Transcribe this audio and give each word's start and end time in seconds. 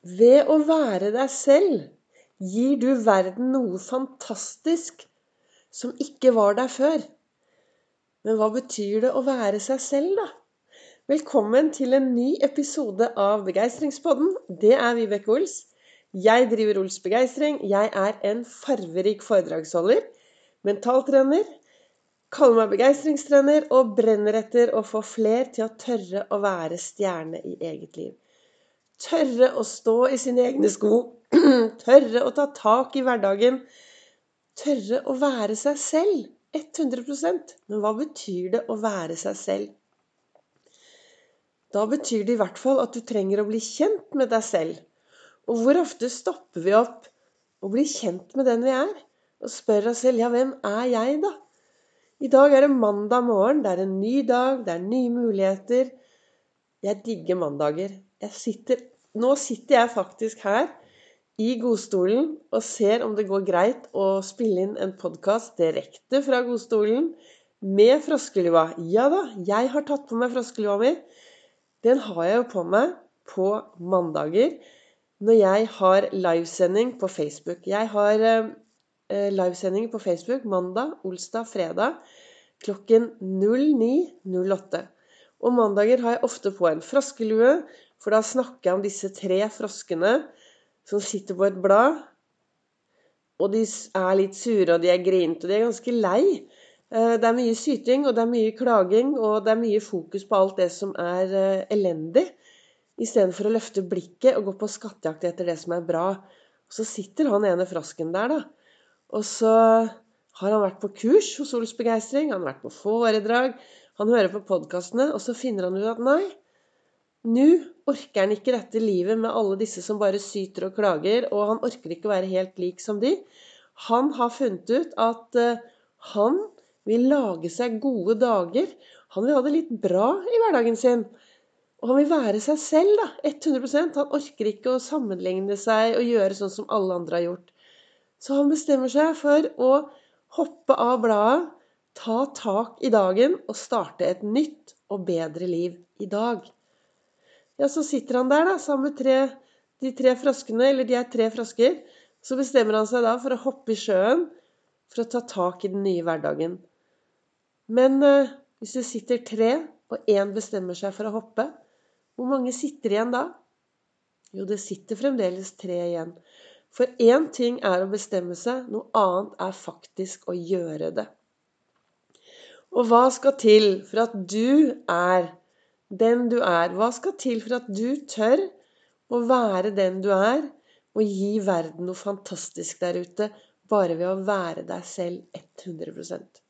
Ved 0.00 0.48
å 0.48 0.54
være 0.64 1.10
deg 1.12 1.28
selv 1.28 1.80
gir 2.50 2.76
du 2.80 2.86
verden 3.04 3.50
noe 3.52 3.76
fantastisk 3.84 5.02
som 5.76 5.92
ikke 6.00 6.30
var 6.32 6.54
der 6.56 6.70
før. 6.72 7.02
Men 8.24 8.38
hva 8.38 8.48
betyr 8.54 9.02
det 9.04 9.10
å 9.12 9.20
være 9.26 9.60
seg 9.60 9.82
selv, 9.84 10.14
da? 10.16 10.24
Velkommen 11.12 11.68
til 11.76 11.92
en 11.98 12.14
ny 12.14 12.30
episode 12.40 13.10
av 13.12 13.44
Begeistringspodden. 13.44 14.32
Det 14.62 14.72
er 14.72 14.96
Vibeke 14.96 15.34
Ols. 15.36 15.58
Jeg 16.16 16.48
driver 16.48 16.80
Ols 16.80 16.96
Begeistring. 17.04 17.60
Jeg 17.68 17.92
er 17.92 18.16
en 18.30 18.40
farverik 18.48 19.20
foredragsholder, 19.26 20.00
mentaltrener, 20.64 21.44
kaller 22.32 22.62
meg 22.62 22.72
begeistringstrener 22.78 23.68
og 23.68 23.92
brenner 24.00 24.40
etter 24.40 24.72
å 24.72 24.80
få 24.80 25.04
fler 25.04 25.52
til 25.52 25.68
å 25.68 25.72
tørre 25.76 26.24
å 26.32 26.40
være 26.40 26.80
stjerne 26.80 27.44
i 27.44 27.58
eget 27.60 28.00
liv. 28.00 28.19
Tørre 29.00 29.54
å 29.56 29.64
stå 29.64 29.96
i 30.12 30.18
sine 30.20 30.44
egne 30.50 30.68
sko. 30.72 30.96
Tørre 31.84 32.24
å 32.26 32.32
ta 32.36 32.50
tak 32.56 32.96
i 33.00 33.04
hverdagen. 33.06 33.62
Tørre 34.60 35.00
å 35.08 35.16
være 35.20 35.56
seg 35.56 35.78
selv. 35.80 36.28
100% 36.56 37.52
Men 37.70 37.82
hva 37.84 37.92
betyr 37.94 38.48
det 38.56 38.64
å 38.66 38.74
være 38.82 39.14
seg 39.18 39.36
selv? 39.38 39.68
Da 41.70 41.84
betyr 41.86 42.24
det 42.26 42.34
i 42.34 42.40
hvert 42.40 42.58
fall 42.58 42.80
at 42.82 42.96
du 42.96 43.04
trenger 43.06 43.42
å 43.42 43.46
bli 43.46 43.60
kjent 43.62 44.18
med 44.18 44.32
deg 44.32 44.42
selv. 44.42 44.80
Og 45.46 45.62
hvor 45.62 45.78
ofte 45.78 46.10
stopper 46.10 46.64
vi 46.64 46.74
opp 46.74 47.06
og 47.62 47.76
blir 47.76 47.86
kjent 47.86 48.34
med 48.34 48.50
den 48.50 48.66
vi 48.66 48.74
er? 48.74 48.90
Og 49.40 49.52
spør 49.54 49.92
oss 49.92 50.02
selv 50.04 50.20
ja, 50.20 50.28
hvem 50.32 50.56
er 50.66 50.84
jeg, 50.90 51.20
da? 51.22 51.32
I 52.20 52.28
dag 52.28 52.52
er 52.52 52.66
det 52.66 52.74
mandag 52.74 53.24
morgen. 53.24 53.62
Det 53.64 53.70
er 53.70 53.84
en 53.86 53.96
ny 54.02 54.16
dag. 54.28 54.64
Det 54.66 54.74
er 54.74 54.82
nye 54.84 55.14
muligheter. 55.14 55.94
Jeg 56.84 57.02
digger 57.06 57.38
mandager. 57.40 57.94
Sitter 58.28 58.82
nå 59.18 59.34
sitter 59.40 59.80
jeg 59.80 59.90
faktisk 59.90 60.44
her 60.46 60.68
i 61.40 61.54
godstolen 61.58 62.34
og 62.54 62.62
ser 62.62 63.02
om 63.02 63.16
det 63.18 63.26
går 63.26 63.46
greit 63.48 63.88
å 63.96 64.20
spille 64.22 64.66
inn 64.66 64.76
en 64.78 64.92
podkast 65.00 65.56
direkte 65.58 66.20
fra 66.22 66.42
godstolen 66.46 67.08
med 67.60 68.04
froskelua. 68.04 68.68
Ja 68.92 69.08
da, 69.12 69.24
jeg 69.48 69.72
har 69.72 69.86
tatt 69.88 70.06
på 70.08 70.18
meg 70.20 70.30
froskelua 70.34 70.76
mi. 70.78 70.92
Den 71.82 71.98
har 72.04 72.22
jeg 72.28 72.38
jo 72.38 72.46
på 72.52 72.64
meg 72.70 72.94
på 73.30 73.48
mandager 73.82 74.54
når 75.20 75.38
jeg 75.40 75.68
har 75.80 76.08
livesending 76.14 76.94
på 77.00 77.10
Facebook. 77.10 77.66
Jeg 77.66 77.90
har 77.92 78.24
eh, 78.30 79.28
livesending 79.34 79.90
på 79.90 79.98
Facebook 80.00 80.46
mandag, 80.48 80.94
olsdag, 81.02 81.50
fredag 81.50 81.98
klokken 82.62 83.10
09.08. 83.24 84.86
Og 85.40 85.54
mandager 85.56 86.02
har 86.04 86.18
jeg 86.18 86.26
ofte 86.28 86.52
på 86.54 86.68
en 86.68 86.82
froskelue 86.84 87.62
for 88.00 88.16
da 88.16 88.22
snakker 88.24 88.70
jeg 88.70 88.78
om 88.78 88.84
disse 88.84 89.10
tre 89.16 89.42
froskene 89.52 90.14
som 90.88 91.02
sitter 91.04 91.36
på 91.36 91.46
et 91.48 91.58
blad. 91.60 92.00
Og 93.40 93.52
de 93.52 93.62
er 93.64 94.16
litt 94.18 94.36
sure, 94.36 94.74
og 94.74 94.82
de 94.82 94.90
er 94.92 95.04
grinete, 95.04 95.46
og 95.46 95.50
de 95.50 95.56
er 95.56 95.66
ganske 95.66 95.94
lei. 95.96 96.22
Eh, 96.90 97.14
det 97.20 97.28
er 97.28 97.36
mye 97.36 97.56
syting, 97.56 98.06
og 98.08 98.16
det 98.16 98.24
er 98.24 98.32
mye 98.32 98.54
klaging, 98.56 99.14
og 99.18 99.44
det 99.46 99.54
er 99.54 99.60
mye 99.60 99.80
fokus 99.84 100.26
på 100.28 100.40
alt 100.40 100.60
det 100.60 100.68
som 100.74 100.92
er 100.98 101.36
eh, 101.42 101.64
elendig. 101.76 102.26
Istedenfor 103.00 103.48
å 103.48 103.54
løfte 103.54 103.84
blikket 103.88 104.36
og 104.36 104.50
gå 104.50 104.56
på 104.60 104.68
skattejakt 104.68 105.24
etter 105.28 105.48
det 105.48 105.56
som 105.60 105.76
er 105.76 105.86
bra. 105.86 106.08
Så 106.70 106.84
sitter 106.88 107.30
han 107.32 107.46
ene 107.48 107.68
frosken 107.68 108.12
der, 108.16 108.34
da. 108.34 108.40
Og 109.16 109.24
så 109.26 109.52
har 110.40 110.54
han 110.54 110.62
vært 110.62 110.82
på 110.82 110.92
kurs 110.96 111.30
hos 111.40 111.54
Ols 111.56 111.72
Begeistring, 111.76 112.30
han 112.30 112.42
har 112.42 112.52
vært 112.52 112.64
på 112.64 112.72
foredrag, 112.72 113.56
han 114.00 114.12
hører 114.12 114.30
på 114.32 114.44
podkastene, 114.48 115.10
og 115.14 115.20
så 115.22 115.34
finner 115.36 115.66
han 115.66 115.76
ut 115.76 115.88
at 115.90 116.04
nei, 116.04 116.22
nå 117.28 117.48
orker 117.90 118.24
han 118.24 118.32
ikke 118.32 118.54
dette 118.54 118.80
livet 118.80 119.18
med 119.20 119.30
alle 119.30 119.58
disse 119.60 119.82
som 119.84 119.98
bare 120.00 120.20
syter 120.22 120.68
og 120.68 120.76
klager, 120.78 121.26
og 121.34 121.48
han 121.52 121.64
orker 121.66 121.92
ikke 121.92 122.08
å 122.08 122.14
være 122.14 122.30
helt 122.30 122.60
lik 122.62 122.80
som 122.80 123.00
de. 123.02 123.16
Han 123.88 124.12
har 124.16 124.32
funnet 124.32 124.70
ut 124.70 124.94
at 125.00 125.36
uh, 125.40 125.60
han 126.14 126.38
vil 126.88 127.08
lage 127.10 127.50
seg 127.52 127.80
gode 127.82 128.16
dager. 128.20 128.68
Han 129.16 129.26
vil 129.26 129.36
ha 129.36 129.42
det 129.44 129.54
litt 129.54 129.72
bra 129.82 130.12
i 130.22 130.40
hverdagen 130.42 130.78
sin. 130.80 131.04
Og 131.80 131.92
han 131.92 132.00
vil 132.00 132.10
være 132.10 132.40
seg 132.44 132.58
selv, 132.60 132.92
da. 133.00 133.08
100% 133.30 133.96
Han 134.00 134.12
orker 134.16 134.50
ikke 134.50 134.74
å 134.74 134.82
sammenligne 134.82 135.56
seg 135.60 135.96
og 135.96 136.04
gjøre 136.04 136.36
sånn 136.36 136.52
som 136.52 136.68
alle 136.72 136.98
andre 137.00 137.18
har 137.18 137.26
gjort. 137.28 137.52
Så 138.20 138.36
han 138.36 138.52
bestemmer 138.52 138.92
seg 138.92 139.14
for 139.16 139.48
å 139.56 139.72
hoppe 140.36 140.76
av 140.76 141.00
bladet, 141.04 141.48
ta 141.96 142.22
tak 142.36 142.78
i 142.86 142.90
dagen 142.92 143.34
og 143.48 143.56
starte 143.58 144.06
et 144.06 144.20
nytt 144.22 144.76
og 144.92 145.08
bedre 145.08 145.48
liv 145.48 145.74
i 146.00 146.06
dag. 146.08 146.44
Ja, 147.60 147.68
så 147.68 147.84
sitter 147.84 148.22
han 148.22 148.30
der 148.32 148.46
da, 148.48 148.58
sammen 148.58 148.88
med 148.88 148.96
tre, 148.96 149.16
de 149.84 149.92
tre 149.96 150.14
froskene, 150.16 150.70
eller 150.72 150.86
de 150.88 150.96
er 150.96 151.08
tre 151.12 151.26
frosker. 151.32 151.80
Så 152.24 152.36
bestemmer 152.38 152.78
han 152.78 152.88
seg 152.88 153.04
da 153.04 153.16
for 153.20 153.36
å 153.36 153.42
hoppe 153.42 153.74
i 153.74 153.80
sjøen 153.80 154.26
for 154.90 155.02
å 155.02 155.10
ta 155.12 155.20
tak 155.28 155.64
i 155.64 155.70
den 155.72 155.84
nye 155.84 156.04
hverdagen. 156.04 156.56
Men 157.70 158.00
eh, 158.04 158.32
hvis 158.60 158.78
det 158.78 158.86
sitter 158.88 159.20
tre, 159.28 159.50
og 159.90 160.08
én 160.10 160.32
bestemmer 160.34 160.78
seg 160.78 160.94
for 160.96 161.08
å 161.08 161.14
hoppe, 161.14 161.46
hvor 162.16 162.28
mange 162.30 162.52
sitter 162.54 162.94
igjen 162.94 163.12
da? 163.14 163.24
Jo, 164.36 164.46
det 164.46 164.60
sitter 164.62 164.98
fremdeles 164.98 165.52
tre 165.60 165.78
igjen. 165.88 166.14
For 166.70 166.90
én 167.02 167.28
ting 167.34 167.58
er 167.66 167.82
å 167.82 167.90
bestemme 167.90 168.36
seg, 168.38 168.68
noe 168.70 168.88
annet 168.96 169.40
er 169.42 169.56
faktisk 169.56 170.28
å 170.30 170.36
gjøre 170.36 170.92
det. 170.96 171.06
Og 172.70 172.86
hva 172.86 173.08
skal 173.10 173.34
til 173.40 173.80
for 173.88 174.04
at 174.04 174.14
du 174.14 174.76
er 174.86 175.32
den 175.90 176.28
du 176.30 176.38
er. 176.40 176.72
Hva 176.76 176.90
skal 176.94 177.16
til 177.18 177.42
for 177.42 177.58
at 177.58 177.68
du 177.68 177.98
tør 178.08 178.46
å 179.10 179.22
være 179.26 179.74
den 179.74 180.00
du 180.04 180.10
er, 180.14 180.46
og 180.94 181.06
gi 181.06 181.38
verden 181.46 181.86
noe 181.86 181.98
fantastisk 181.98 182.80
der 182.82 182.98
ute 183.02 183.30
bare 183.70 183.96
ved 183.98 184.08
å 184.10 184.22
være 184.26 184.64
deg 184.66 184.86
selv 184.86 185.40
100% 185.62 186.40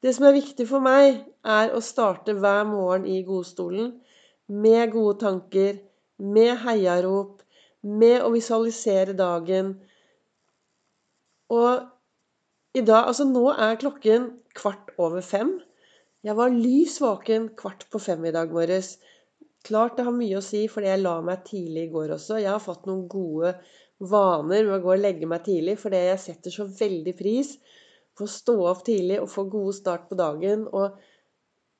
Det 0.00 0.12
som 0.14 0.26
er 0.28 0.36
viktig 0.36 0.66
for 0.70 0.82
meg, 0.84 1.24
er 1.44 1.74
å 1.74 1.82
starte 1.84 2.36
hver 2.38 2.62
morgen 2.68 3.06
i 3.10 3.20
godstolen 3.26 3.92
med 4.50 4.92
gode 4.94 5.18
tanker, 5.20 5.80
med 6.18 6.56
heiarop, 6.64 7.42
med 7.82 8.22
å 8.22 8.30
visualisere 8.34 9.14
dagen. 9.16 9.74
Og 11.50 11.86
i 12.76 12.82
dag 12.86 13.08
Altså, 13.10 13.26
nå 13.26 13.50
er 13.50 13.78
klokken 13.80 14.30
kvart 14.54 14.92
over 14.98 15.20
fem. 15.26 15.58
Jeg 16.20 16.36
var 16.36 16.52
lys 16.52 16.98
våken 17.00 17.46
kvart 17.56 17.86
på 17.92 17.98
fem 18.02 18.24
i 18.28 18.32
dag 18.34 18.50
morges. 18.52 18.98
Klart 19.64 19.96
det 19.96 20.04
har 20.04 20.12
mye 20.12 20.36
å 20.36 20.44
si, 20.44 20.66
fordi 20.68 20.90
jeg 20.90 21.00
la 21.00 21.14
meg 21.24 21.46
tidlig 21.46 21.86
i 21.86 21.92
går 21.94 22.12
også. 22.16 22.36
Jeg 22.42 22.52
har 22.52 22.60
fått 22.60 22.84
noen 22.88 23.06
gode 23.08 23.54
vaner 24.10 24.66
med 24.66 24.74
å 24.74 24.82
gå 24.84 24.92
og 24.94 25.00
legge 25.00 25.28
meg 25.28 25.46
tidlig, 25.46 25.78
fordi 25.80 26.02
jeg 26.10 26.20
setter 26.20 26.52
så 26.52 26.66
veldig 26.68 27.14
pris 27.16 27.54
på 28.16 28.26
å 28.26 28.34
stå 28.34 28.56
opp 28.68 28.84
tidlig 28.84 29.16
og 29.22 29.32
få 29.32 29.46
god 29.52 29.78
start 29.78 30.06
på 30.10 30.20
dagen. 30.20 30.66
Og 30.68 31.00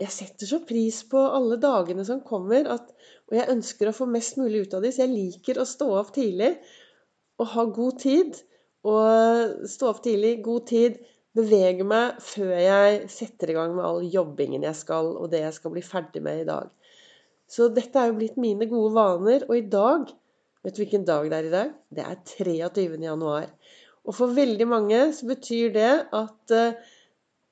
jeg 0.01 0.17
setter 0.17 0.49
så 0.49 0.63
pris 0.65 1.03
på 1.13 1.21
alle 1.21 1.61
dagene 1.61 2.05
som 2.09 2.25
kommer, 2.25 2.65
at, 2.79 2.89
og 3.29 3.37
jeg 3.37 3.53
ønsker 3.59 3.91
å 3.91 3.97
få 3.97 4.09
mest 4.09 4.41
mulig 4.41 4.65
ut 4.65 4.77
av 4.79 4.87
dem. 4.87 4.97
Så 4.97 5.05
jeg 5.05 5.17
liker 5.19 5.61
å 5.61 5.69
stå 5.69 5.91
opp 6.01 6.15
tidlig 6.17 6.55
og 7.41 7.53
ha 7.59 7.69
god 7.77 8.01
tid. 8.01 8.41
Og 8.89 9.69
stå 9.69 9.93
opp 9.93 10.01
tidlig, 10.05 10.39
god 10.45 10.69
tid, 10.73 10.97
bevege 11.37 11.87
meg 11.87 12.19
før 12.25 12.55
jeg 12.59 13.03
setter 13.13 13.53
i 13.53 13.57
gang 13.57 13.75
med 13.77 13.87
all 13.87 14.07
jobbingen 14.11 14.67
jeg 14.67 14.79
skal, 14.79 15.13
og 15.17 15.31
det 15.33 15.45
jeg 15.45 15.57
skal 15.57 15.75
bli 15.75 15.85
ferdig 15.85 16.23
med 16.25 16.43
i 16.43 16.49
dag. 16.49 16.71
Så 17.51 17.69
dette 17.75 17.99
er 17.99 18.11
jo 18.11 18.19
blitt 18.19 18.39
mine 18.41 18.67
gode 18.71 18.95
vaner. 18.95 19.47
Og 19.51 19.59
i 19.59 19.67
dag 19.67 20.11
Vet 20.61 20.77
du 20.77 20.83
hvilken 20.83 21.07
dag 21.09 21.25
det 21.31 21.37
er 21.39 21.47
i 21.49 21.53
dag? 21.55 21.69
Det 21.89 22.03
er 22.05 22.17
23. 22.29 22.83
januar. 23.01 23.47
Og 24.05 24.13
for 24.13 24.35
veldig 24.37 24.67
mange 24.69 24.99
så 25.17 25.29
betyr 25.31 25.71
det 25.73 25.93
at 26.13 26.53
eh, 26.53 26.75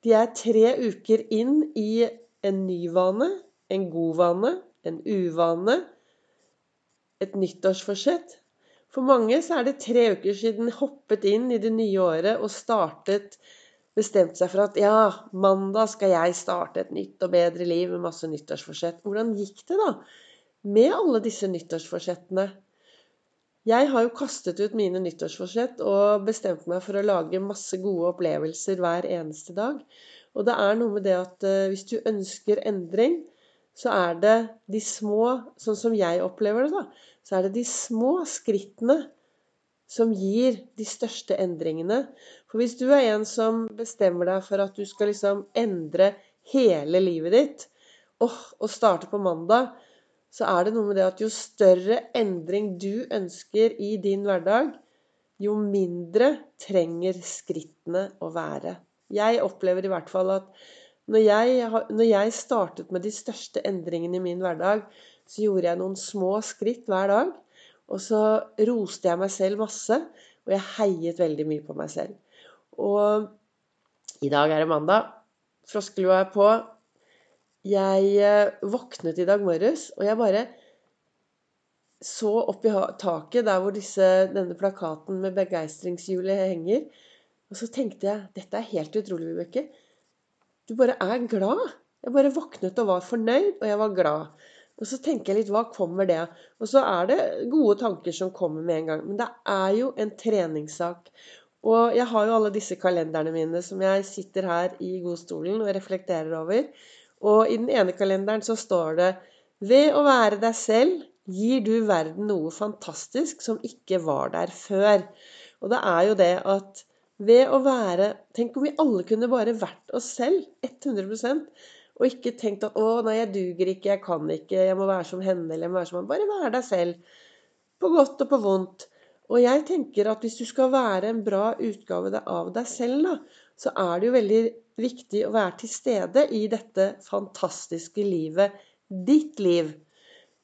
de 0.05 0.13
er 0.13 0.35
tre 0.37 0.75
uker 0.77 1.23
inn 1.33 1.63
i 1.73 2.05
en 2.45 2.59
ny 2.67 2.83
vane, 2.93 3.31
en 3.73 3.87
god 3.93 4.19
vane, 4.19 4.51
en 4.85 5.01
uvane, 5.09 5.79
et 7.25 7.33
nyttårsforsett. 7.33 8.37
For 8.93 9.05
mange 9.05 9.41
så 9.45 9.59
er 9.59 9.71
det 9.71 9.79
tre 9.85 10.05
uker 10.13 10.37
siden 10.37 10.69
hoppet 10.77 11.25
inn 11.29 11.49
i 11.53 11.61
det 11.63 11.73
nye 11.73 12.05
året 12.05 12.45
og 12.45 12.53
startet 12.53 13.41
bestemt 13.99 14.39
seg 14.39 14.53
for 14.53 14.69
at 14.69 14.79
ja, 14.79 15.11
mandag 15.35 15.91
skal 15.93 16.15
jeg 16.15 16.37
starte 16.39 16.85
et 16.85 16.95
nytt 16.95 17.23
og 17.27 17.35
bedre 17.35 17.67
liv 17.67 17.91
med 17.95 18.05
masse 18.07 18.29
nyttårsforsett. 18.31 19.03
Hvordan 19.03 19.35
gikk 19.39 19.65
det, 19.67 19.79
da? 19.81 19.91
Med 20.69 20.95
alle 20.95 21.21
disse 21.25 21.51
nyttårsforsettene? 21.51 22.49
Jeg 23.69 23.89
har 23.93 24.05
jo 24.05 24.15
kastet 24.17 24.61
ut 24.63 24.77
mine 24.79 25.01
nyttårsforsett 25.03 25.83
og 25.85 26.25
bestemt 26.29 26.69
meg 26.71 26.81
for 26.85 26.97
å 26.97 27.05
lage 27.05 27.41
masse 27.43 27.77
gode 27.83 28.15
opplevelser 28.15 28.81
hver 28.81 29.09
eneste 29.19 29.57
dag. 29.57 29.83
Og 30.39 30.47
det 30.47 30.55
er 30.55 30.79
noe 30.79 30.95
med 30.95 31.05
det 31.05 31.17
at 31.19 31.45
uh, 31.45 31.67
hvis 31.69 31.85
du 31.91 31.99
ønsker 31.99 32.63
endring, 32.69 33.21
så 33.77 33.93
er 33.95 34.17
det 34.23 34.39
de 34.71 34.81
små 34.83 35.27
Sånn 35.61 35.77
som 35.79 35.95
jeg 35.95 36.23
opplever 36.25 36.67
det, 36.67 36.73
da. 36.75 36.87
Så 37.27 37.37
er 37.37 37.47
det 37.47 37.59
de 37.59 37.65
små 37.69 38.23
skrittene 38.27 39.03
som 39.89 40.13
gir 40.13 40.61
de 40.77 40.85
største 40.85 41.37
endringene. 41.41 42.03
For 42.49 42.61
hvis 42.61 42.77
du 42.81 42.87
er 42.93 43.15
en 43.15 43.25
som 43.29 43.67
bestemmer 43.79 44.29
deg 44.29 44.45
for 44.47 44.61
at 44.63 44.77
du 44.77 44.85
skal 44.89 45.11
liksom 45.13 45.47
endre 45.57 46.13
hele 46.53 47.01
livet 47.01 47.35
ditt, 47.35 47.69
oh, 48.25 48.41
og 48.61 48.73
starte 48.73 49.09
på 49.09 49.21
mandag 49.23 49.73
så 50.35 50.49
er 50.49 50.67
det 50.67 50.75
noe 50.77 50.91
med 50.91 50.99
det 50.99 51.07
at 51.07 51.23
jo 51.23 51.31
større 51.33 52.03
endring 52.17 52.75
du 52.81 53.07
ønsker 53.15 53.75
i 53.81 53.97
din 54.03 54.27
hverdag, 54.29 54.75
jo 55.41 55.55
mindre 55.59 56.35
trenger 56.61 57.17
skrittene 57.25 58.09
å 58.25 58.31
være. 58.35 58.77
Jeg 59.15 59.41
opplever 59.41 59.87
i 59.87 59.93
hvert 59.93 60.11
fall 60.13 60.35
at 60.35 60.49
når 61.09 61.23
jeg, 61.25 61.69
når 61.89 62.05
jeg 62.05 62.35
startet 62.37 62.91
med 62.93 63.07
de 63.07 63.13
største 63.15 63.63
endringene 63.65 64.19
i 64.19 64.25
min 64.27 64.43
hverdag, 64.45 64.83
så 65.29 65.47
gjorde 65.47 65.71
jeg 65.71 65.81
noen 65.81 65.97
små 65.97 66.35
skritt 66.45 66.91
hver 66.91 67.09
dag. 67.13 67.31
Og 67.89 68.01
så 68.05 68.21
roste 68.69 69.09
jeg 69.09 69.21
meg 69.21 69.33
selv 69.33 69.63
masse, 69.63 69.97
og 70.47 70.55
jeg 70.55 70.67
heiet 70.77 71.21
veldig 71.21 71.47
mye 71.49 71.65
på 71.65 71.77
meg 71.77 71.93
selv. 71.93 72.17
Og 72.79 73.29
i 74.25 74.31
dag 74.33 74.53
er 74.53 74.63
det 74.63 74.71
mandag. 74.71 75.09
Froskelua 75.69 76.23
er 76.23 76.31
på. 76.33 76.47
Jeg 77.69 78.13
eh, 78.25 78.55
våknet 78.65 79.19
i 79.21 79.27
dag 79.29 79.43
morges, 79.45 79.91
og 79.99 80.07
jeg 80.07 80.21
bare 80.21 80.47
så 82.05 82.31
opp 82.47 82.63
i 82.67 82.73
taket 83.01 83.47
der 83.49 83.59
hvor 83.63 83.75
disse, 83.75 84.07
denne 84.31 84.55
plakaten 84.59 85.19
med 85.25 85.35
begeistringshjulet 85.37 86.45
henger. 86.53 86.87
Og 87.51 87.59
så 87.59 87.69
tenkte 87.73 88.07
jeg 88.07 88.27
dette 88.37 88.61
er 88.61 88.71
helt 88.71 88.97
utrolig, 89.01 89.33
Vibeke. 89.33 89.67
Du 90.69 90.77
bare 90.79 90.99
er 91.01 91.27
glad. 91.31 91.65
Jeg 92.05 92.15
bare 92.15 92.33
våknet 92.35 92.79
og 92.79 92.91
var 92.93 93.03
fornøyd, 93.03 93.57
og 93.59 93.67
jeg 93.67 93.79
var 93.81 93.97
glad. 93.97 94.47
Og 94.79 94.87
så 94.87 95.01
tenker 95.03 95.33
jeg 95.33 95.43
litt 95.43 95.51
hva 95.53 95.65
kommer 95.75 96.07
det? 96.09 96.21
Og 96.63 96.71
så 96.71 96.85
er 96.87 97.11
det 97.11 97.19
gode 97.51 97.79
tanker 97.81 98.15
som 98.15 98.31
kommer 98.35 98.63
med 98.63 98.83
en 98.83 98.93
gang. 98.93 99.05
Men 99.09 99.19
det 99.19 99.29
er 99.51 99.73
jo 99.81 99.91
en 99.99 100.13
treningssak. 100.21 101.11
Og 101.67 101.97
jeg 101.99 102.07
har 102.07 102.29
jo 102.29 102.37
alle 102.37 102.55
disse 102.55 102.79
kalenderne 102.79 103.35
mine 103.35 103.63
som 103.67 103.83
jeg 103.83 104.07
sitter 104.07 104.47
her 104.47 104.77
i 104.85 105.01
godstolen 105.03 105.65
og 105.65 105.73
reflekterer 105.75 106.37
over. 106.39 106.69
Og 107.27 107.51
i 107.51 107.59
den 107.59 107.71
ene 107.75 107.97
kalenderen 107.99 108.45
så 108.47 108.55
står 108.59 109.01
det 109.01 109.13
Ved 109.67 109.97
å 109.99 110.05
være 110.07 110.39
deg 110.39 110.55
selv 110.55 111.03
gir 111.29 111.65
du 111.67 111.75
verden 111.89 112.29
noe 112.31 112.53
fantastisk 112.55 113.43
som 113.45 113.59
ikke 113.67 113.99
var 114.05 114.31
der 114.37 114.53
før. 114.55 115.03
Og 115.59 115.75
det 115.75 115.81
er 115.91 116.03
jo 116.07 116.15
det 116.23 116.35
at 116.55 116.85
ved 117.19 117.51
å 117.51 117.59
være 117.65 118.13
Tenk 118.37 118.57
om 118.57 118.69
vi 118.69 118.77
alle 118.79 119.03
kunne 119.07 119.29
bare 119.31 119.57
vært 119.59 119.91
oss 119.99 120.13
selv 120.21 120.47
100 120.63 121.43
og 121.99 122.07
ikke 122.07 122.37
tenkt 122.39 122.65
at 122.67 122.77
'Å, 122.79 123.03
nei, 123.07 123.17
jeg 123.19 123.33
duger 123.35 123.73
ikke, 123.73 123.91
jeg 123.91 124.03
kan 124.05 124.31
ikke, 124.31 124.67
jeg 124.71 124.77
må 124.79 124.87
være 124.87 125.05
som 125.05 125.21
henne', 125.25 125.51
eller 125.51 125.67
'jeg 125.67 125.73
må 125.73 125.79
være 125.81 125.91
som 125.91 125.99
han'. 125.99 126.11
Bare 126.13 126.31
være 126.31 126.53
deg 126.55 126.65
selv. 126.65 126.95
På 127.81 127.91
godt 127.95 128.23
og 128.23 128.29
på 128.29 128.39
vondt. 128.43 128.87
Og 129.29 129.43
jeg 129.43 129.65
tenker 129.69 130.09
at 130.09 130.23
hvis 130.25 130.39
du 130.39 130.47
skal 130.49 130.71
være 130.73 131.11
en 131.11 131.25
bra 131.25 131.53
utgave 131.59 132.23
av 132.27 132.53
deg 132.55 132.67
selv, 132.67 133.03
da, 133.05 133.19
så 133.59 133.75
er 133.77 134.01
det 134.01 134.09
jo 134.09 134.15
veldig 134.15 134.43
viktig 134.79 135.25
å 135.27 135.35
være 135.35 135.57
til 135.63 135.73
stede 135.73 136.25
i 136.39 136.47
dette 136.49 136.87
fantastiske 137.05 138.05
livet. 138.07 138.55
Ditt 138.89 139.41
liv. 139.43 139.75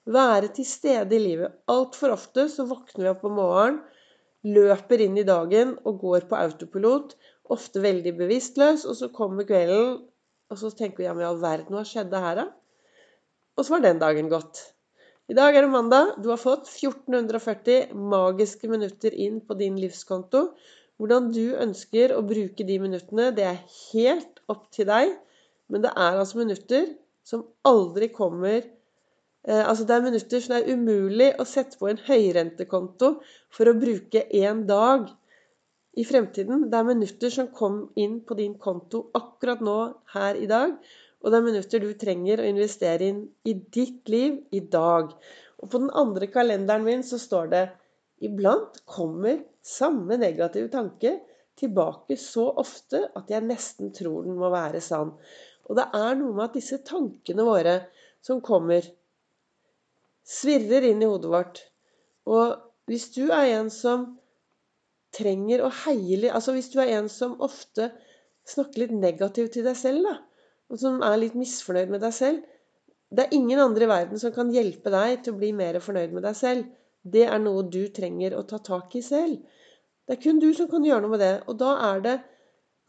Være 0.04 0.50
til 0.52 0.66
stede 0.68 1.16
i 1.16 1.22
livet. 1.22 1.60
Altfor 1.72 2.12
ofte 2.12 2.48
så 2.52 2.66
våkner 2.68 3.06
vi 3.06 3.12
opp 3.14 3.24
om 3.24 3.38
morgenen, 3.40 3.80
løper 4.44 5.00
inn 5.00 5.16
i 5.16 5.24
dagen 5.24 5.78
og 5.88 6.02
går 6.02 6.26
på 6.28 6.36
autopilot. 6.36 7.14
Ofte 7.54 7.80
veldig 7.80 8.12
bevisstløs. 8.18 8.84
Og 8.84 8.98
så 8.98 9.08
kommer 9.16 9.48
kvelden, 9.48 10.02
og 10.54 10.60
så 10.62 10.70
tenker 10.78 11.02
vi 11.02 11.08
ja, 11.08 11.14
men 11.16 11.26
i 11.26 11.28
all 11.28 11.42
verden, 11.42 11.74
hva 11.74 11.84
skjedde 11.88 12.22
her, 12.22 12.40
da? 12.40 12.46
Og 13.54 13.66
så 13.66 13.76
var 13.76 13.84
den 13.84 14.00
dagen 14.02 14.30
gått. 14.32 14.62
I 15.30 15.36
dag 15.36 15.56
er 15.56 15.64
det 15.64 15.72
mandag. 15.72 16.16
Du 16.20 16.28
har 16.28 16.40
fått 16.40 16.68
1440 16.68 17.94
magiske 17.96 18.68
minutter 18.68 19.14
inn 19.14 19.38
på 19.46 19.56
din 19.56 19.78
livskonto. 19.80 20.50
Hvordan 21.00 21.30
du 21.34 21.56
ønsker 21.58 22.12
å 22.14 22.22
bruke 22.26 22.66
de 22.66 22.76
minuttene, 22.82 23.30
det 23.34 23.46
er 23.48 23.62
helt 23.94 24.42
opp 24.52 24.66
til 24.74 24.88
deg. 24.90 25.14
Men 25.72 25.86
det 25.86 25.94
er 25.96 26.20
altså 26.20 26.42
minutter 26.42 26.90
som 27.24 27.46
aldri 27.64 28.10
kommer 28.12 28.58
eh, 28.60 29.62
Altså 29.64 29.86
det 29.88 29.94
er 29.96 30.04
minutter 30.04 30.42
som 30.44 30.52
det 30.52 30.60
er 30.60 30.76
umulig 30.76 31.30
å 31.40 31.46
sette 31.48 31.80
på 31.80 31.88
en 31.88 32.02
høyrentekonto 32.04 33.14
for 33.54 33.70
å 33.70 33.78
bruke 33.80 34.26
én 34.28 34.66
dag 34.68 35.08
i 35.96 36.04
fremtiden. 36.06 36.68
Det 36.70 36.78
er 36.78 36.88
minutter 36.88 37.32
som 37.32 37.50
kom 37.54 37.84
inn 38.00 38.20
på 38.26 38.36
din 38.38 38.56
konto 38.60 39.06
akkurat 39.14 39.62
nå, 39.64 39.78
her 40.14 40.38
i 40.38 40.48
dag. 40.50 40.74
Og 41.22 41.32
det 41.32 41.38
er 41.38 41.46
minutter 41.46 41.80
du 41.80 41.92
trenger 41.98 42.42
å 42.42 42.48
investere 42.50 43.08
inn 43.08 43.22
i 43.48 43.54
ditt 43.54 44.10
liv 44.12 44.40
i 44.52 44.60
dag. 44.60 45.14
Og 45.62 45.70
på 45.72 45.80
den 45.80 45.92
andre 45.96 46.28
kalenderen 46.32 46.84
min 46.86 47.04
så 47.06 47.20
står 47.20 47.52
det 47.54 47.64
Iblant 48.24 48.82
kommer 48.88 49.40
samme 49.64 50.16
negative 50.20 50.70
tanke 50.72 51.16
tilbake 51.58 52.16
så 52.20 52.48
ofte 52.60 53.00
at 53.16 53.30
jeg 53.30 53.46
nesten 53.46 53.92
tror 53.94 54.26
den 54.26 54.36
må 54.38 54.50
være 54.52 54.82
sann. 54.84 55.14
Og 55.64 55.78
det 55.78 55.86
er 55.96 56.18
noe 56.18 56.34
med 56.36 56.48
at 56.48 56.58
disse 56.58 56.80
tankene 56.84 57.46
våre 57.46 57.78
som 58.24 58.42
kommer, 58.44 58.84
svirrer 60.24 60.86
inn 60.88 61.02
i 61.04 61.08
hodet 61.08 61.30
vårt. 61.32 61.62
Og 62.28 62.54
hvis 62.88 63.10
du 63.16 63.26
er 63.28 63.54
en 63.58 63.70
som 63.72 64.06
trenger 65.14 65.64
å 65.64 65.70
heie 65.84 66.18
litt 66.20 66.34
Altså 66.34 66.54
hvis 66.56 66.70
du 66.72 66.80
er 66.82 66.96
en 66.98 67.08
som 67.12 67.36
ofte 67.44 67.90
snakker 68.48 68.84
litt 68.84 68.94
negativt 68.96 69.54
til 69.56 69.64
deg 69.66 69.76
selv, 69.78 70.04
da, 70.04 70.16
og 70.72 70.80
som 70.80 71.00
er 71.06 71.18
litt 71.20 71.36
misfornøyd 71.38 71.92
med 71.92 72.04
deg 72.04 72.14
selv 72.16 72.44
Det 73.14 73.24
er 73.24 73.36
ingen 73.36 73.62
andre 73.62 73.86
i 73.86 73.90
verden 73.90 74.20
som 74.20 74.34
kan 74.34 74.52
hjelpe 74.52 74.92
deg 74.92 75.22
til 75.24 75.34
å 75.34 75.40
bli 75.40 75.52
mer 75.56 75.78
fornøyd 75.80 76.14
med 76.16 76.24
deg 76.26 76.34
selv. 76.38 76.64
Det 77.04 77.26
er 77.28 77.38
noe 77.38 77.66
du 77.70 77.84
trenger 77.94 78.34
å 78.34 78.46
ta 78.48 78.58
tak 78.64 78.96
i 78.98 79.02
selv. 79.04 79.36
Det 80.04 80.16
er 80.16 80.22
kun 80.24 80.40
du 80.42 80.48
som 80.56 80.66
kan 80.70 80.84
gjøre 80.84 81.04
noe 81.04 81.12
med 81.12 81.22
det. 81.22 81.34
Og 81.46 81.58
da 81.60 81.76
er 81.92 82.02
det 82.04 82.14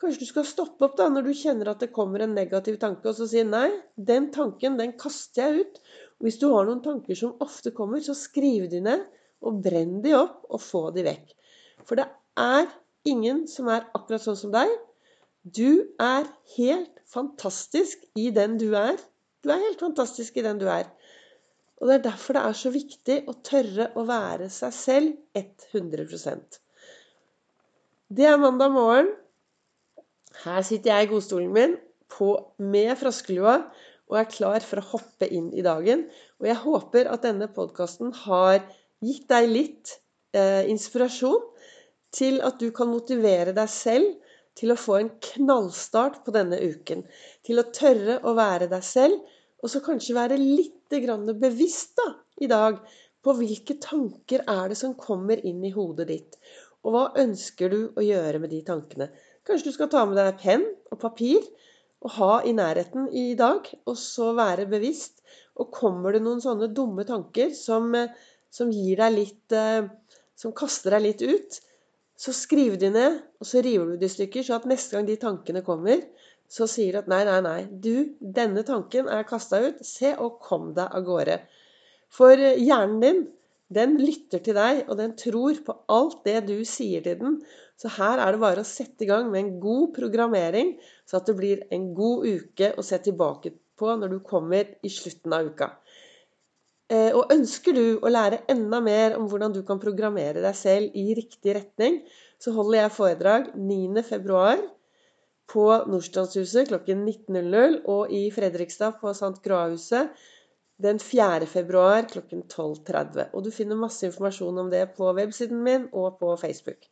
Kanskje 0.02 0.26
du 0.26 0.28
skal 0.28 0.44
stoppe 0.48 0.84
opp 0.84 0.98
da, 1.00 1.06
når 1.08 1.24
du 1.24 1.38
kjenner 1.40 1.70
at 1.72 1.80
det 1.80 1.94
kommer 1.96 2.20
en 2.26 2.34
negativ 2.36 2.76
tanke, 2.82 3.08
og 3.08 3.16
så 3.16 3.30
si 3.32 3.46
nei, 3.48 3.70
den 3.96 4.28
tanken, 4.36 4.76
den 4.76 4.92
kaster 5.00 5.46
jeg 5.46 5.64
ut. 5.64 5.78
Og 6.20 6.28
hvis 6.28 6.40
du 6.42 6.50
har 6.52 6.68
noen 6.68 6.82
tanker 6.84 7.16
som 7.16 7.38
ofte 7.44 7.72
kommer, 7.78 8.02
så 8.04 8.12
skriv 8.18 8.68
de 8.74 8.82
ned, 8.84 9.06
og 9.46 9.62
brenn 9.64 10.02
de 10.04 10.12
opp, 10.18 10.42
og 10.52 10.60
få 10.64 10.90
de 10.96 11.06
vekk. 11.08 11.32
For 11.86 12.00
det 12.00 12.08
er 12.42 12.68
ingen 13.08 13.46
som 13.50 13.70
er 13.72 13.86
akkurat 13.96 14.24
sånn 14.24 14.40
som 14.40 14.54
deg. 14.54 14.72
Du 15.46 15.94
er 16.02 16.26
helt 16.58 17.02
fantastisk 17.12 18.02
i 18.18 18.32
den 18.34 18.58
du 18.62 18.72
er. 18.78 18.98
Du 19.46 19.52
er 19.54 19.62
helt 19.62 19.82
fantastisk 19.84 20.38
i 20.40 20.46
den 20.46 20.62
du 20.62 20.66
er. 20.72 20.90
Og 21.78 21.90
det 21.90 21.98
er 21.98 22.06
derfor 22.08 22.38
det 22.38 22.46
er 22.48 22.58
så 22.58 22.72
viktig 22.74 23.18
å 23.30 23.36
tørre 23.46 23.92
å 24.00 24.06
være 24.08 24.48
seg 24.54 24.74
selv 24.74 25.38
100% 25.38 26.60
Det 28.16 28.26
er 28.26 28.40
mandag 28.42 28.72
morgen. 28.74 29.12
Her 30.44 30.64
sitter 30.68 30.94
jeg 30.94 31.08
i 31.08 31.12
godstolen 31.12 31.54
min 31.54 31.76
med 32.72 32.94
froskelua 32.98 33.58
og 34.06 34.18
er 34.20 34.30
klar 34.30 34.64
for 34.64 34.80
å 34.80 34.90
hoppe 34.94 35.28
inn 35.28 35.52
i 35.54 35.64
dagen. 35.66 36.06
Og 36.40 36.48
jeg 36.50 36.62
håper 36.62 37.10
at 37.12 37.26
denne 37.26 37.50
podkasten 37.52 38.14
har 38.26 38.62
gitt 39.04 39.28
deg 39.30 39.50
litt 39.50 39.96
eh, 40.38 40.66
inspirasjon 40.72 41.42
til 42.16 42.40
at 42.48 42.60
du 42.62 42.70
kan 42.76 42.92
motivere 42.92 43.54
deg 43.56 43.72
selv 43.72 44.14
til 44.56 44.72
å 44.72 44.80
få 44.80 45.00
en 45.02 45.12
knallstart 45.20 46.22
på 46.24 46.32
denne 46.36 46.62
uken. 46.64 47.04
Til 47.44 47.60
å 47.60 47.70
tørre 47.76 48.22
å 48.24 48.36
være 48.38 48.70
deg 48.72 48.86
selv 48.88 49.20
og 49.66 49.72
så 49.72 49.82
kanskje 49.82 50.14
være 50.14 50.38
litt 50.38 50.74
bevisst 51.42 51.96
da, 51.98 52.12
i 52.38 52.48
dag 52.48 52.78
på 53.26 53.34
hvilke 53.34 53.80
tanker 53.82 54.44
er 54.46 54.70
det 54.70 54.78
som 54.78 54.94
kommer 54.94 55.42
inn 55.42 55.64
i 55.66 55.72
hodet 55.74 56.06
ditt. 56.12 56.38
Og 56.86 56.94
hva 56.94 57.06
ønsker 57.18 57.72
du 57.74 57.80
å 57.98 58.04
gjøre 58.06 58.44
med 58.44 58.54
de 58.54 58.62
tankene? 58.68 59.08
Kanskje 59.46 59.72
du 59.72 59.74
skal 59.74 59.90
ta 59.90 60.04
med 60.06 60.20
deg 60.20 60.38
penn 60.44 60.68
og 60.94 61.00
papir 61.02 61.42
og 62.06 62.14
ha 62.20 62.32
i 62.46 62.54
nærheten 62.54 63.10
i 63.10 63.34
dag, 63.34 63.66
og 63.90 63.98
så 63.98 64.36
være 64.38 64.68
bevisst. 64.70 65.24
Og 65.58 65.72
kommer 65.74 66.14
det 66.14 66.22
noen 66.22 66.44
sånne 66.44 66.70
dumme 66.70 67.08
tanker 67.08 67.50
som, 67.58 67.90
som 68.54 68.70
gir 68.70 69.02
deg 69.02 69.16
litt 69.16 69.56
eh, 69.56 69.88
Som 70.36 70.52
kaster 70.52 70.92
deg 70.92 71.06
litt 71.06 71.22
ut, 71.24 71.58
så 72.16 72.32
skriv 72.36 72.78
de 72.80 72.90
ned, 72.94 73.20
og 73.42 73.48
så 73.50 73.62
river 73.64 73.92
du 73.92 74.00
de 74.00 74.08
i 74.08 74.12
stykker, 74.12 74.46
så 74.46 74.60
at 74.60 74.68
neste 74.70 74.96
gang 74.96 75.08
de 75.08 75.18
tankene 75.20 75.64
kommer, 75.66 76.04
så 76.52 76.68
sier 76.70 76.94
du 76.96 77.02
at 77.02 77.10
nei, 77.12 77.24
nei, 77.28 77.40
nei, 77.44 77.60
du, 77.70 78.16
denne 78.20 78.64
tanken 78.68 79.10
er 79.12 79.26
kasta 79.28 79.60
ut. 79.66 79.82
Se 79.86 80.14
og 80.14 80.40
kom 80.46 80.72
deg 80.78 80.94
av 80.94 81.06
gårde. 81.08 81.40
For 82.14 82.40
hjernen 82.40 83.02
din, 83.02 83.24
den 83.76 83.98
lytter 83.98 84.44
til 84.46 84.56
deg, 84.56 84.84
og 84.86 85.00
den 85.00 85.16
tror 85.20 85.58
på 85.66 85.76
alt 85.92 86.22
det 86.28 86.44
du 86.48 86.60
sier 86.70 87.04
til 87.04 87.18
den. 87.20 87.40
Så 87.82 87.92
her 87.98 88.22
er 88.22 88.36
det 88.36 88.44
bare 88.44 88.64
å 88.64 88.68
sette 88.68 89.04
i 89.04 89.10
gang 89.10 89.32
med 89.32 89.42
en 89.42 89.56
god 89.64 89.96
programmering, 89.98 90.76
så 91.04 91.20
at 91.20 91.28
det 91.28 91.38
blir 91.40 91.66
en 91.76 91.90
god 91.98 92.28
uke 92.30 92.72
å 92.78 92.86
se 92.86 93.02
tilbake 93.04 93.52
på 93.76 93.98
når 94.00 94.14
du 94.14 94.20
kommer 94.24 94.70
i 94.86 94.92
slutten 94.94 95.34
av 95.36 95.50
uka. 95.50 95.74
Eh, 96.94 97.12
og 97.18 97.32
ønsker 97.34 97.74
du 97.74 97.98
å 97.98 98.12
lære 98.12 98.44
enda 98.52 98.78
mer 98.84 99.16
om 99.18 99.26
hvordan 99.30 99.56
du 99.56 99.64
kan 99.66 99.82
programmere 99.82 100.44
deg 100.44 100.58
selv 100.58 100.94
i 100.94 101.16
riktig 101.18 101.56
retning, 101.58 102.04
så 102.38 102.54
holder 102.54 102.84
jeg 102.84 102.96
foredrag 103.00 103.52
9.2 103.58 104.44
på 105.50 105.66
Nordstrandshuset 105.90 106.70
klokken 106.70 107.04
19.00 107.08 107.80
og 107.90 108.14
i 108.14 108.28
Fredrikstad 108.34 109.00
på 109.02 109.14
St. 109.14 109.38
Croix-huset 109.46 110.14
den 110.82 111.00
4. 111.00 111.46
februar 111.48 112.06
klokken 112.12 112.44
12.30. 112.52 113.32
Og 113.34 113.46
du 113.46 113.52
finner 113.54 113.80
masse 113.80 114.06
informasjon 114.06 114.58
om 114.66 114.72
det 114.74 114.90
på 114.98 115.10
websiden 115.16 115.64
min 115.64 115.88
og 115.94 116.20
på 116.20 116.34
Facebook. 116.42 116.90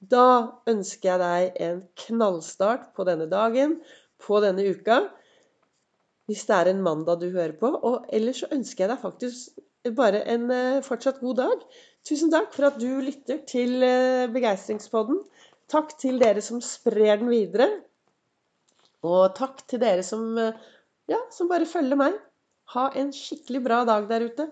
Da 0.00 0.60
ønsker 0.68 1.12
jeg 1.12 1.20
deg 1.22 1.60
en 1.68 1.82
knallstart 2.06 2.90
på 2.96 3.04
denne 3.08 3.28
dagen, 3.30 3.78
på 4.20 4.40
denne 4.42 4.64
uka. 4.72 5.02
Hvis 6.30 6.46
det 6.46 6.56
er 6.56 6.70
en 6.70 6.82
mandag 6.86 7.20
du 7.20 7.28
hører 7.34 7.56
på. 7.58 7.72
Og 7.74 8.06
ellers 8.14 8.44
så 8.44 8.50
ønsker 8.54 8.84
jeg 8.84 8.92
deg 8.92 9.02
faktisk 9.02 9.94
bare 9.96 10.22
en 10.30 10.46
eh, 10.54 10.82
fortsatt 10.86 11.18
god 11.24 11.40
dag. 11.40 11.64
Tusen 12.06 12.30
takk 12.32 12.52
for 12.54 12.70
at 12.70 12.78
du 12.80 12.88
lytter 13.02 13.42
til 13.50 13.82
eh, 13.82 14.30
Begeistringspodden. 14.32 15.18
Takk 15.70 15.96
til 15.98 16.22
dere 16.22 16.42
som 16.44 16.62
sprer 16.64 17.18
den 17.20 17.30
videre. 17.32 17.68
Og 19.06 19.34
takk 19.34 19.64
til 19.70 19.82
dere 19.82 20.04
som, 20.06 20.24
ja, 21.08 21.20
som 21.32 21.48
bare 21.50 21.68
følger 21.68 21.98
meg. 21.98 22.16
Ha 22.74 22.90
en 23.00 23.14
skikkelig 23.16 23.62
bra 23.64 23.82
dag 23.88 24.06
der 24.10 24.26
ute. 24.28 24.50